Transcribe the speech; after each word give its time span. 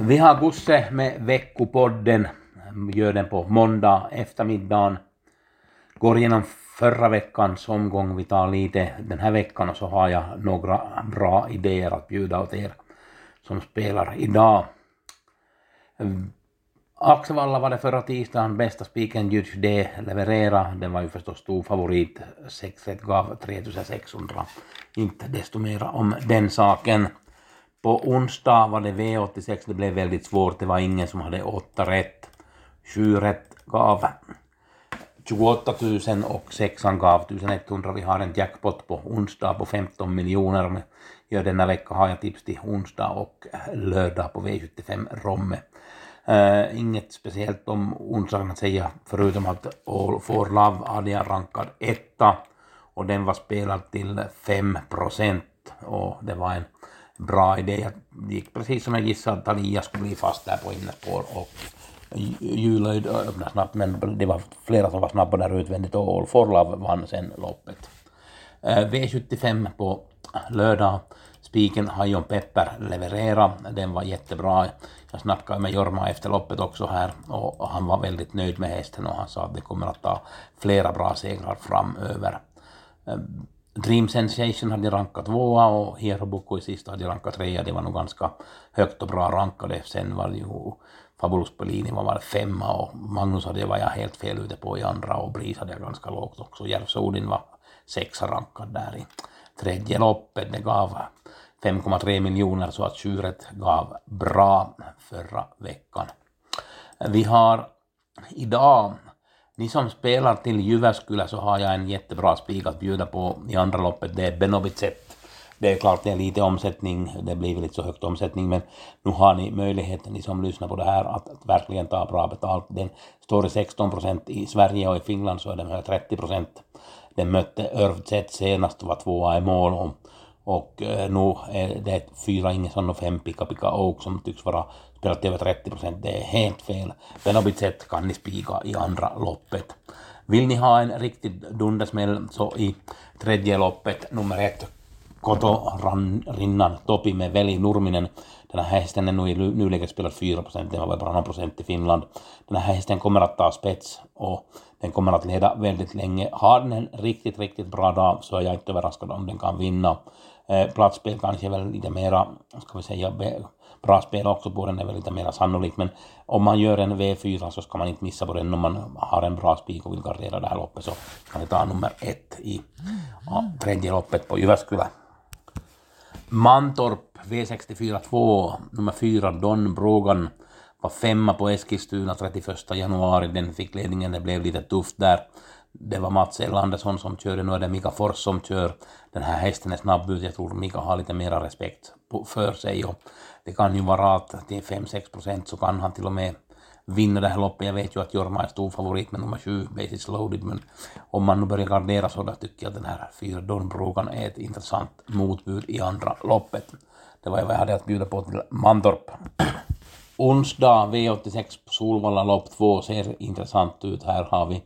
Vi 0.00 0.16
har 0.16 0.40
Gusse 0.40 0.88
med 0.92 1.20
veckopodden, 1.20 2.28
gör 2.94 3.12
den 3.12 3.28
på 3.28 3.48
måndag 3.48 4.08
eftermiddagen. 4.10 4.98
Går 5.94 6.18
igenom 6.18 6.42
förra 6.78 7.08
veckans 7.08 7.68
omgång, 7.68 8.16
vi 8.16 8.24
tar 8.24 8.48
lite 8.48 8.94
den 9.00 9.18
här 9.18 9.30
veckan 9.30 9.68
och 9.68 9.76
så 9.76 9.86
har 9.86 10.08
jag 10.08 10.44
några 10.44 11.04
bra 11.14 11.48
idéer 11.50 11.90
att 11.90 12.08
bjuda 12.08 12.40
åt 12.40 12.54
er 12.54 12.72
som 13.42 13.60
spelar 13.60 14.14
idag. 14.16 14.64
Axevalla 16.94 17.58
var 17.58 17.70
det 17.70 17.78
förra 17.78 18.02
tisdagen, 18.02 18.56
bästa 18.56 18.84
spiken 18.84 19.30
Judge 19.30 19.56
D 19.56 19.88
leverera. 20.06 20.74
Den 20.74 20.92
var 20.92 21.02
ju 21.02 21.08
förstås 21.08 21.38
stor 21.38 21.62
favorit, 21.62 22.20
6 22.48 22.88
gav 23.02 23.36
3600. 23.36 24.46
Inte 24.96 25.28
desto 25.28 25.58
mera 25.58 25.90
om 25.90 26.14
den 26.28 26.50
saken. 26.50 27.08
På 27.82 28.00
onsdag 28.08 28.66
var 28.66 28.80
det 28.80 28.92
V86, 28.92 29.58
det 29.66 29.74
blev 29.74 29.94
väldigt 29.94 30.26
svårt, 30.26 30.58
det 30.58 30.66
var 30.66 30.78
ingen 30.78 31.08
som 31.08 31.20
hade 31.20 31.42
åtta 31.42 31.90
rätt. 31.90 32.30
Sju 32.84 33.16
rätt 33.16 33.64
gav 33.66 34.06
28 35.28 35.74
000 35.80 36.24
och 36.24 36.52
sexan 36.52 36.98
gav 36.98 37.20
1100. 37.20 37.92
Vi 37.92 38.00
har 38.00 38.20
en 38.20 38.32
jackpot 38.36 38.86
på 38.86 39.00
onsdag 39.04 39.54
på 39.54 39.66
15 39.66 40.14
miljoner. 40.14 40.82
Ja, 41.28 41.42
denna 41.42 41.66
vecka 41.66 41.94
har 41.94 42.08
jag 42.08 42.20
tips 42.20 42.44
till 42.44 42.58
onsdag 42.64 43.08
och 43.08 43.46
lördag 43.74 44.32
på 44.32 44.40
V75 44.40 45.22
Romme. 45.22 45.58
Uh, 46.28 46.80
inget 46.80 47.12
speciellt 47.12 47.68
om 47.68 47.94
onsdagen 47.98 48.50
att 48.50 48.58
säga 48.58 48.90
förutom 49.04 49.46
att 49.46 49.66
All 49.66 50.20
for 50.20 50.46
Love 50.46 50.86
hade 50.86 51.10
jag 51.10 51.30
rankad 51.30 51.66
etta 51.78 52.36
och 52.94 53.06
den 53.06 53.24
var 53.24 53.34
spelad 53.34 53.90
till 53.90 54.20
5 54.42 54.78
procent 54.88 55.44
och 55.80 56.18
det 56.20 56.34
var 56.34 56.54
en 56.54 56.64
bra 57.18 57.58
idé. 57.58 57.80
Jag 57.80 58.32
gick 58.32 58.54
precis 58.54 58.84
som 58.84 58.94
jag 58.94 59.02
gissade 59.02 59.38
att 59.38 59.44
Talia 59.44 59.82
skulle 59.82 60.02
bli 60.02 60.14
fast 60.14 60.44
där 60.44 60.56
på 60.56 60.72
innerspår 60.72 61.24
och 61.34 61.48
Julöjd 62.40 63.06
öppnade 63.06 63.50
snabbt 63.50 63.74
men 63.74 64.18
det 64.18 64.26
var 64.26 64.42
flera 64.64 64.90
som 64.90 65.00
var 65.00 65.08
snabba 65.08 65.36
där 65.36 65.60
utvändigt 65.60 65.94
och 65.94 66.18
All 66.18 66.26
for 66.26 66.46
Love 66.46 66.76
vann 66.76 67.06
sen 67.06 67.32
loppet. 67.38 67.90
Eh, 68.62 68.88
V75 68.88 69.68
på 69.76 70.00
lördag. 70.50 71.00
Spiken 71.40 71.88
Hajon 71.88 72.22
Pepper 72.22 72.72
leverera. 72.90 73.52
Den 73.70 73.92
var 73.92 74.02
jättebra. 74.02 74.66
Jag 75.10 75.20
snackade 75.20 75.60
med 75.60 75.72
Jorma 75.72 76.08
efter 76.08 76.30
loppet 76.30 76.60
också 76.60 76.86
här 76.86 77.12
och 77.28 77.68
han 77.68 77.86
var 77.86 78.00
väldigt 78.00 78.34
nöjd 78.34 78.58
med 78.58 78.70
hästen 78.70 79.06
och 79.06 79.14
han 79.14 79.28
sa 79.28 79.44
att 79.44 79.54
det 79.54 79.60
kommer 79.60 79.86
att 79.86 80.02
ta 80.02 80.22
flera 80.58 80.92
bra 80.92 81.14
segrar 81.14 81.56
framöver. 81.60 82.38
Eh, 83.06 83.16
Dream 83.82 84.08
Sensation 84.08 84.70
hade 84.70 84.90
rankat 84.90 85.26
tvåa 85.26 85.66
och 85.66 85.98
Hero 85.98 86.58
i 86.58 86.60
sista 86.60 86.90
hade 86.90 87.08
rankat 87.08 87.34
trea. 87.34 87.62
Det 87.62 87.72
var 87.72 87.82
nog 87.82 87.94
ganska 87.94 88.30
högt 88.72 89.02
och 89.02 89.08
bra 89.08 89.30
rankade. 89.30 89.82
Sen 89.84 90.16
var 90.16 90.28
det 90.28 90.36
ju 90.36 90.72
Fabulous 91.20 91.56
Pellini 91.56 91.90
var 91.90 92.04
bara 92.04 92.20
femma 92.20 92.72
och 92.72 92.96
Magnus 92.96 93.44
hade 93.44 93.66
var 93.66 93.78
jag 93.78 93.86
helt 93.86 94.16
fel 94.16 94.38
ute 94.38 94.56
på 94.56 94.78
i 94.78 94.82
andra 94.82 95.16
och 95.16 95.32
Bris 95.32 95.58
hade 95.58 95.72
jag 95.72 95.80
ganska 95.80 96.10
lågt 96.10 96.40
också. 96.40 96.66
Järvsodin 96.66 97.28
var 97.28 97.44
sexa 97.86 98.26
rankad 98.26 98.68
där 98.68 98.96
i 98.96 99.06
tredje 99.60 99.98
loppet. 99.98 100.52
Det 100.52 100.60
gav 100.60 100.98
5,3 101.62 102.20
miljoner 102.20 102.70
så 102.70 102.84
att 102.84 102.96
tjuret 102.96 103.48
gav 103.50 103.96
bra 104.04 104.76
förra 104.98 105.44
veckan. 105.58 106.06
Vi 107.08 107.22
har 107.22 107.68
idag 108.28 108.94
ni 109.58 109.68
som 109.68 109.90
spelar 109.90 110.34
till 110.34 110.60
Jyväskylä 110.60 111.28
så 111.28 111.36
har 111.36 111.58
jag 111.58 111.74
en 111.74 111.88
jättebra 111.88 112.36
spik 112.36 112.66
att 112.66 112.80
bjuda 112.80 113.06
på 113.06 113.38
i 113.48 113.56
andra 113.56 113.78
loppet. 113.78 114.16
Det 114.16 114.26
är 114.26 114.36
Benovicet. 114.36 115.16
Det 115.58 115.72
är 115.72 115.76
klart 115.76 116.02
det 116.04 116.10
är 116.10 116.16
lite 116.16 116.42
omsättning, 116.42 117.16
det 117.22 117.36
blir 117.36 117.54
väl 117.54 117.62
inte 117.62 117.74
så 117.74 117.82
högt 117.82 118.04
omsättning, 118.04 118.48
men 118.48 118.60
nu 119.02 119.10
har 119.10 119.34
ni 119.34 119.50
möjligheten, 119.50 120.12
ni 120.12 120.22
som 120.22 120.42
lyssnar 120.42 120.68
på 120.68 120.76
det 120.76 120.84
här, 120.84 121.04
att, 121.04 121.28
att 121.28 121.46
verkligen 121.46 121.86
ta 121.86 122.06
bra 122.06 122.26
betalt. 122.26 122.66
Den 122.68 122.88
står 123.24 123.46
i 123.46 123.50
16 123.50 123.90
procent 123.90 124.30
i 124.30 124.46
Sverige 124.46 124.88
och 124.88 124.96
i 124.96 125.00
Finland 125.00 125.40
så 125.40 125.50
är 125.50 125.56
den 125.56 125.70
här 125.70 125.82
30 125.82 126.16
procent. 126.16 126.62
Den 127.14 127.30
mötte 127.30 127.70
Örvzet 127.74 128.32
senast, 128.32 128.82
var 128.82 128.94
tvåa 128.94 129.38
i 129.38 129.40
mål 129.40 129.72
och, 129.72 129.90
och 130.48 130.82
eh, 130.82 131.10
nu 131.10 131.34
eh, 131.54 131.70
är 131.70 131.80
det 131.84 132.06
fyra 132.26 132.52
Ingesson 132.52 132.90
och 132.90 132.96
fem 132.96 133.20
Pika 133.20 133.44
Pika 133.44 133.74
Oak 133.74 134.02
som 134.02 134.20
tycks 134.24 134.44
vara 134.44 134.64
spelat 134.98 135.24
över 135.24 135.38
30 135.38 135.70
procent. 135.70 136.02
Det 136.02 136.16
är 136.16 136.22
helt 136.22 136.62
fel. 136.62 136.92
Benobicet 137.24 137.88
kan 137.88 138.08
ni 138.08 138.14
spika 138.14 138.60
i 138.64 138.74
andra 138.74 139.18
loppet. 139.18 139.74
Vill 140.26 140.46
ni 140.46 140.54
ha 140.54 140.80
en 140.80 140.98
riktig 140.98 141.42
dundersmäll 141.50 142.28
så 142.30 142.52
i 142.56 142.74
tredje 143.18 143.58
loppet, 143.58 144.12
nummer 144.12 144.38
ett, 144.38 144.66
Kotorinnan 145.20 146.76
Topi 146.86 147.14
med 147.14 147.32
Veli 147.32 147.58
Nurminen. 147.58 148.08
Den 148.52 148.64
här 148.64 148.80
hästen 148.80 149.08
är 149.08 149.12
nu 149.12 149.30
i 149.30 149.34
nuläget 149.34 149.90
spelat 149.90 150.14
4 150.14 150.42
procent, 150.42 150.70
den 150.70 150.80
var 150.80 150.96
bara 150.96 151.12
någon 151.12 151.24
procent 151.24 151.60
i 151.60 151.64
Finland. 151.64 152.02
Den 152.48 152.56
här 152.56 152.74
hästen 152.74 152.98
kommer 152.98 153.20
att 153.20 153.36
ta 153.36 153.52
spets 153.52 154.00
och 154.14 154.44
den 154.80 154.90
kommer 154.90 155.12
att 155.12 155.24
leda 155.24 155.54
väldigt 155.54 155.94
länge. 155.94 156.28
Har 156.32 156.60
den 156.60 156.72
en 156.72 156.88
riktigt, 156.92 157.38
riktigt 157.38 157.66
bra 157.66 157.92
dag 157.92 158.18
så 158.24 158.36
är 158.36 158.40
jag 158.40 158.54
inte 158.54 158.72
överraskad 158.72 159.10
om 159.10 159.26
den 159.26 159.38
kan 159.38 159.58
vinna. 159.58 159.96
Eh, 160.48 160.70
platsspel 160.70 161.18
kanske 161.18 161.48
väl 161.48 161.70
lite 161.70 161.90
mera, 161.90 162.28
ska 162.62 162.78
vi 162.78 162.84
säga, 162.84 163.12
bra 163.82 164.00
spel 164.00 164.26
också 164.26 164.50
på 164.50 164.66
den 164.66 164.78
är 164.78 164.84
väl 164.84 164.96
lite 164.96 165.10
mera 165.10 165.32
sannolikt, 165.32 165.76
men 165.76 165.88
om 166.26 166.42
man 166.42 166.58
gör 166.58 166.78
en 166.78 167.00
V4 167.00 167.50
så 167.50 167.62
ska 167.62 167.78
man 167.78 167.88
inte 167.88 168.04
missa 168.04 168.26
på 168.26 168.32
den 168.32 168.54
om 168.54 168.60
man 168.60 168.96
har 168.96 169.22
en 169.22 169.36
bra 169.36 169.56
spik 169.56 169.86
och 169.86 169.92
vill 169.92 170.02
gardera 170.02 170.40
det 170.40 170.46
här 170.46 170.56
loppet 170.56 170.84
så 170.84 170.92
kan 171.32 171.40
det 171.40 171.46
ta 171.46 171.64
nummer 171.64 171.92
ett 172.00 172.40
i 172.40 172.60
ja, 173.26 173.44
tredje 173.60 173.90
loppet 173.90 174.28
på 174.28 174.38
Jyväskylä. 174.38 174.86
Mantorp 176.30 177.18
V64 177.24 177.98
2, 177.98 178.52
nummer 178.70 178.92
4 178.92 179.30
Don 179.32 179.74
Brogan 179.74 180.28
var 180.80 180.90
femma 180.90 181.34
på 181.34 181.48
Eskilstuna 181.48 182.14
31 182.14 182.76
januari, 182.76 183.28
den 183.28 183.54
fick 183.54 183.74
ledningen, 183.74 184.12
det 184.12 184.20
blev 184.20 184.42
lite 184.42 184.62
tufft 184.62 184.94
där 184.98 185.20
det 185.72 185.98
var 185.98 186.10
Mats 186.10 186.40
L. 186.40 186.54
Andersson 186.54 186.98
som 186.98 187.16
körde, 187.16 187.42
nu 187.42 187.52
är 187.52 187.58
det 187.58 187.68
Mika 187.68 187.90
Fors 187.90 188.16
som 188.16 188.40
kör. 188.40 188.72
Den 189.12 189.22
här 189.22 189.38
hästen 189.38 189.72
är 189.72 189.76
snabb 189.76 190.10
ut, 190.10 190.22
jag 190.22 190.34
tror 190.34 190.54
Mika 190.54 190.78
har 190.78 190.96
lite 190.96 191.14
mera 191.14 191.44
respekt 191.44 191.92
för 192.26 192.52
sig 192.52 192.84
och 192.84 193.02
det 193.44 193.52
kan 193.52 193.76
ju 193.76 193.82
vara 193.82 194.14
att 194.14 194.48
till 194.48 194.62
5-6 194.62 195.12
procent 195.12 195.48
så 195.48 195.56
kan 195.56 195.80
han 195.80 195.92
till 195.92 196.06
och 196.06 196.12
med 196.12 196.34
vinna 196.88 197.20
det 197.20 197.28
här 197.28 197.40
loppet. 197.40 197.66
Jag 197.66 197.74
vet 197.74 197.96
ju 197.96 198.00
att 198.00 198.14
Jorma 198.14 198.42
är 198.42 198.48
stor 198.48 198.70
favorit 198.70 199.12
med 199.12 199.20
nummer 199.20 199.38
7, 199.38 199.68
Basis 199.76 200.08
Loaded, 200.08 200.42
men 200.42 200.60
om 201.10 201.24
man 201.24 201.40
nu 201.40 201.46
börjar 201.46 201.66
gardera 201.66 202.08
så 202.08 202.22
då 202.22 202.32
tycker 202.32 202.66
jag 202.66 202.70
att 202.70 202.74
den 202.74 202.84
här 202.84 203.10
fyra 203.20 203.40
Donbrogan 203.40 204.08
är 204.08 204.26
ett 204.26 204.38
intressant 204.38 204.90
motbud 205.06 205.64
i 205.68 205.80
andra 205.80 206.16
loppet. 206.24 206.72
Det 207.22 207.30
var 207.30 207.42
vad 207.42 207.54
jag 207.54 207.58
hade 207.58 207.74
att 207.74 207.86
bjuda 207.86 208.04
på 208.04 208.22
till 208.22 208.42
Mantorp. 208.50 209.10
Onsdag 210.16 210.86
V86 210.86 211.58
på 211.64 211.72
Solvalla 211.72 212.24
lopp 212.24 212.50
2 212.50 212.82
ser 212.82 213.22
intressant 213.22 213.84
ut. 213.84 214.02
Här 214.02 214.24
har 214.24 214.46
vi 214.46 214.62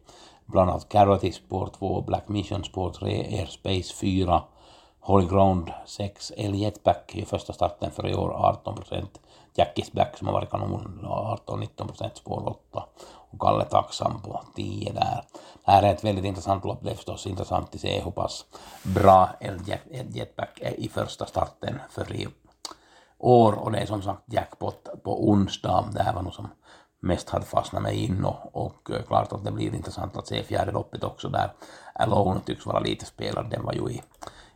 bland 0.47 0.71
annat 0.71 0.89
Carrotty 0.89 1.33
spår 1.33 1.71
2, 1.79 2.01
Black 2.01 2.29
Mission 2.29 2.65
spår 2.65 2.91
3, 2.91 3.39
Airspace 3.39 3.95
4, 3.95 4.43
Holy 5.01 5.27
Ground 5.27 5.71
6, 5.87 6.33
El 6.37 6.55
Jetback 6.55 7.15
i 7.15 7.25
första 7.25 7.53
starten 7.53 7.91
för 7.91 8.09
i 8.09 8.15
år 8.15 8.31
18 8.31 8.75
procent, 8.75 9.21
Jackis 9.55 9.93
Black 9.93 10.19
som 10.19 10.27
har 10.27 10.35
varit 10.35 10.51
kanon 10.51 11.01
18-19 11.47 11.87
procent 11.87 12.17
spår 12.17 12.49
8 12.71 12.85
och 13.31 13.41
Kalle 13.41 13.65
Taxan 13.65 14.21
på 14.23 14.43
10 14.57 14.93
där. 14.93 15.25
Det 15.65 15.73
här 15.73 15.83
är 15.83 15.95
ett 15.95 16.05
väldigt 16.05 16.25
intressant 16.25 16.65
lopp, 16.65 16.79
det 16.83 16.91
är 16.91 16.95
förstås 16.95 17.27
intressant 17.27 17.75
att 17.75 17.81
se 17.81 18.01
hur 18.01 18.11
pass 18.11 18.45
bra 18.83 19.29
Jetback 20.11 20.59
är 20.61 20.81
i 20.81 20.89
första 20.89 21.27
starten 21.27 21.81
för 21.91 22.13
i 22.13 22.29
år. 23.19 23.53
Och 23.53 23.73
det 23.73 23.79
är 23.79 23.87
som 23.87 24.03
sagt 24.03 24.23
jackpot 24.33 24.89
på 25.05 25.29
onsdag. 25.29 25.89
Det 25.95 26.03
här 26.03 26.15
var 26.15 26.23
nog 26.23 26.35
som 26.35 26.49
mest 27.01 27.31
hade 27.31 27.47
fastnat 27.47 27.83
mig 27.83 28.05
in. 28.05 28.25
Och, 28.25 28.57
och 28.67 28.91
eh, 28.91 29.03
klart 29.03 29.33
att 29.33 29.45
det 29.45 29.53
blir 29.53 29.75
intressant 29.75 30.17
att 30.17 30.27
se 30.27 30.43
fjärde 30.43 30.73
loppet 30.73 31.05
också 31.05 31.29
där. 31.29 31.53
Alone 31.95 32.41
tycks 32.41 32.67
vara 32.67 32.81
lite 32.81 33.07
spelad. 33.07 33.51
Den 33.51 33.65
var 33.65 33.73
ju 33.73 33.91
i, 33.91 34.03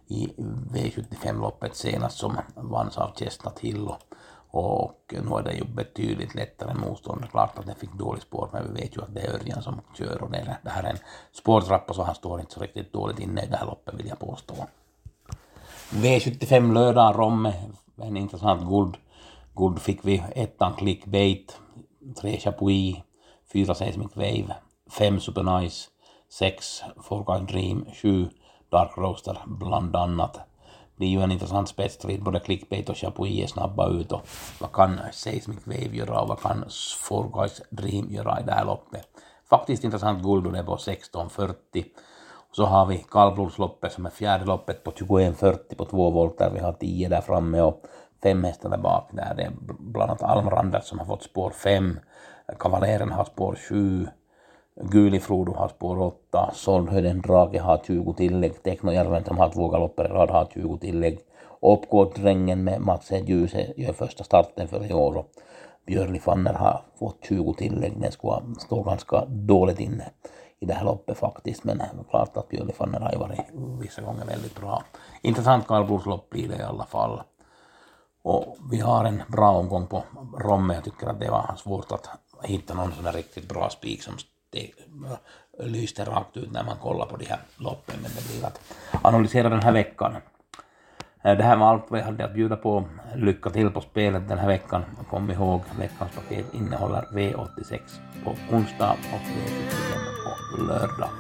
i 0.06 0.32
V75-loppet 0.72 1.76
senast 1.76 2.19
som 2.19 2.37
vanns 2.54 2.98
av 2.98 3.14
Chestnut 3.16 3.58
Hill 3.58 3.88
och, 3.88 3.98
och 4.58 5.14
nu 5.25 5.37
är 5.38 5.43
det 5.43 5.53
ju 5.53 5.64
betydligt 5.64 6.35
lättare 6.35 6.75
motstånd. 6.75 7.31
Klart 7.31 7.58
att 7.58 7.67
den 7.67 7.75
fick 7.75 7.93
dålig 7.93 8.23
spår, 8.23 8.49
men 8.53 8.75
vi 8.75 8.81
vet 8.81 8.97
ju 8.97 9.03
att 9.03 9.14
det 9.14 9.20
är 9.20 9.35
Örjan 9.35 9.62
som 9.62 9.81
kör 9.99 10.23
och 10.23 10.31
det, 10.31 10.56
det 10.62 10.70
här 10.70 10.82
är 10.82 10.91
en 10.91 10.99
spårtrappa 11.32 11.94
så 11.94 12.03
han 12.03 12.14
står 12.14 12.41
inte 12.41 12.55
så 12.55 12.61
riktigt 12.61 12.93
dåligt 12.93 13.19
inne 13.19 13.43
i 13.43 13.47
det 13.47 13.56
här 13.56 13.67
loppet 13.67 13.94
vill 13.94 14.08
jag 14.08 14.19
påstå. 14.19 14.55
V75 15.91 16.73
lördag, 16.73 17.19
Romme, 17.19 17.53
en 17.97 18.17
intressant 18.17 18.69
guld. 18.69 18.97
Guld 19.55 19.79
fick 19.79 20.05
vi. 20.05 20.23
Ettan 20.35 20.75
Clickbait, 20.75 21.61
tre 22.20 22.38
Chapuis, 22.41 22.97
fyra 23.53 23.75
Seismic 23.75 24.17
Wave, 24.17 24.56
fem 24.91 25.20
Supernice, 25.20 25.88
sex 26.29 26.82
Folk 27.03 27.49
Dream, 27.49 27.87
sju 28.03 28.29
Dark 28.70 28.99
Roaster 28.99 29.38
bland 29.47 29.97
annat 29.97 30.41
blir 30.96 31.08
ju 31.08 31.20
en 31.20 31.32
intressant 31.32 31.69
spetsstrid. 31.69 32.22
Både 32.22 32.40
Clickbait 32.40 32.88
och 32.88 32.96
Chapuis 32.96 33.43
är 33.43 33.46
snabba 33.46 33.88
ut 33.88 34.12
och 34.12 34.28
vad 34.60 34.72
kan 34.72 35.00
Seismic 35.12 35.66
Wave 35.66 35.96
göra 35.96 36.20
och 36.20 36.28
vad 36.28 36.40
kan 36.40 36.64
Four 36.98 37.31
Guys 37.40 37.62
Dream 37.70 38.10
göra 38.10 38.40
i 38.40 38.43
det 38.43 38.52
här 38.52 38.64
loppet. 38.64 39.06
Faktiskt 39.50 39.84
intressant 39.84 40.22
guld 40.22 40.46
och 40.46 40.52
det 40.52 40.58
är 40.58 40.62
på 40.62 40.76
16.40. 40.76 41.84
Så 42.52 42.64
har 42.64 42.87
vi 42.87 43.04
kallblodsloppet 43.10 43.93
som 43.93 44.06
är 44.06 44.10
fjärde 44.10 44.44
loppet 44.44 44.84
på 44.84 44.90
21.40 44.90 45.75
på 45.76 45.84
två 45.84 46.10
volter. 46.10 46.50
Vi 46.54 46.60
har 46.60 46.72
10 46.72 47.08
där 47.08 47.20
framme 47.20 47.60
och 47.60 47.82
fem 48.22 48.44
hästar 48.44 48.69
där 48.70 48.78
bak. 48.78 49.08
Där 49.12 49.34
det 49.37 49.43
är 49.43 49.52
bland 49.78 50.10
annat 50.10 50.22
Almrandert 50.22 50.84
som 50.84 50.98
har 50.98 51.06
fått 51.06 51.22
spår 51.22 51.50
5. 51.50 51.98
Kavaleren 52.58 53.12
har 53.12 53.25
spår 53.25 53.58
7. 53.69 54.08
Gulifrodo 54.81 55.52
har 55.52 55.69
spår 55.69 56.00
8, 56.00 56.50
Soldhöjden 56.55 57.20
Drake 57.20 57.61
har 57.61 57.81
20 57.87 58.14
tillägg, 58.14 58.62
Teknojärven 58.62 59.25
som 59.25 59.38
har 59.38 59.49
två 59.50 59.69
galopper 59.69 60.05
i 60.05 60.08
rad 60.08 60.31
har 60.31 60.49
20 60.55 60.78
tillägg. 60.78 61.19
Uppgårdsdrängen 61.62 62.64
med 62.64 62.81
Mats 62.81 63.12
Ljuse 63.12 63.73
gör 63.76 63.93
första 63.93 64.25
starten 64.25 64.69
för 64.69 64.90
i 64.90 64.93
år 64.94 65.17
och 65.17 65.31
Björli 65.87 66.19
Fanner 66.19 66.52
har 66.52 66.82
fått 66.99 67.25
20 67.28 67.55
tillägg. 67.55 68.00
Den 68.00 68.12
skulle 68.12 68.40
stå 68.58 68.82
ganska 68.82 69.25
dåligt 69.26 69.81
inne 69.81 70.11
i 70.61 70.67
det 70.67 70.75
här 70.75 70.84
loppet 70.84 71.19
faktiskt, 71.19 71.64
men 71.64 71.82
klart 72.11 72.37
att 72.37 72.49
Björli 72.49 72.72
Fanner 72.72 73.00
har 73.00 73.12
ju 73.12 73.19
varit 73.19 73.40
vissa 73.81 74.02
gånger 74.02 74.25
väldigt 74.25 74.61
bra. 74.61 74.82
Intressant 75.22 75.67
kallblodslopp 75.67 76.31
blir 76.31 76.49
det 76.49 76.56
i 76.56 76.62
alla 76.62 76.84
fall. 76.84 77.20
Och 78.22 78.56
vi 78.70 78.81
har 78.81 79.05
en 79.05 79.22
bra 79.29 79.50
omgång 79.50 79.87
på 79.87 80.02
Romme. 80.38 80.75
Jag 80.75 80.84
tycker 80.84 81.06
att 81.06 81.20
det 81.20 81.31
var 81.31 81.55
svårt 81.56 81.93
att 81.93 82.08
hitta 82.43 82.75
någon 82.75 82.93
sån 82.93 83.05
där 83.05 83.12
riktigt 83.12 83.49
bra 83.49 83.70
spik 83.70 84.02
som 84.02 84.14
det 84.56 85.67
lyste 85.67 86.05
rakt 86.05 86.37
ut 86.37 86.53
när 86.53 86.64
man 86.64 86.76
kollar 86.76 87.06
på 87.06 87.17
de 87.17 87.25
här 87.25 87.41
loppen, 87.56 87.94
men 88.03 88.11
det 88.17 88.29
blir 88.29 88.47
att 88.47 88.61
analysera 89.03 89.49
den 89.49 89.62
här 89.62 89.73
veckan. 89.73 90.17
Det 91.23 91.43
här 91.43 91.56
var 91.56 91.67
allt 91.67 91.85
vad 91.88 92.00
jag 92.00 92.05
hade 92.05 92.25
att 92.25 92.35
bjuda 92.35 92.56
på. 92.56 92.85
Lycka 93.17 93.50
till 93.50 93.70
på 93.70 93.81
spelet 93.81 94.29
den 94.29 94.38
här 94.38 94.49
veckan. 94.49 94.85
Kom 95.11 95.31
ihåg, 95.31 95.61
veckans 95.79 96.12
paket 96.14 96.55
innehåller 96.55 97.03
V86 97.12 97.81
på 98.25 98.31
onsdag 98.56 98.91
och 98.91 99.20
V75 99.20 100.56
på 100.56 100.62
lördag. 100.62 101.11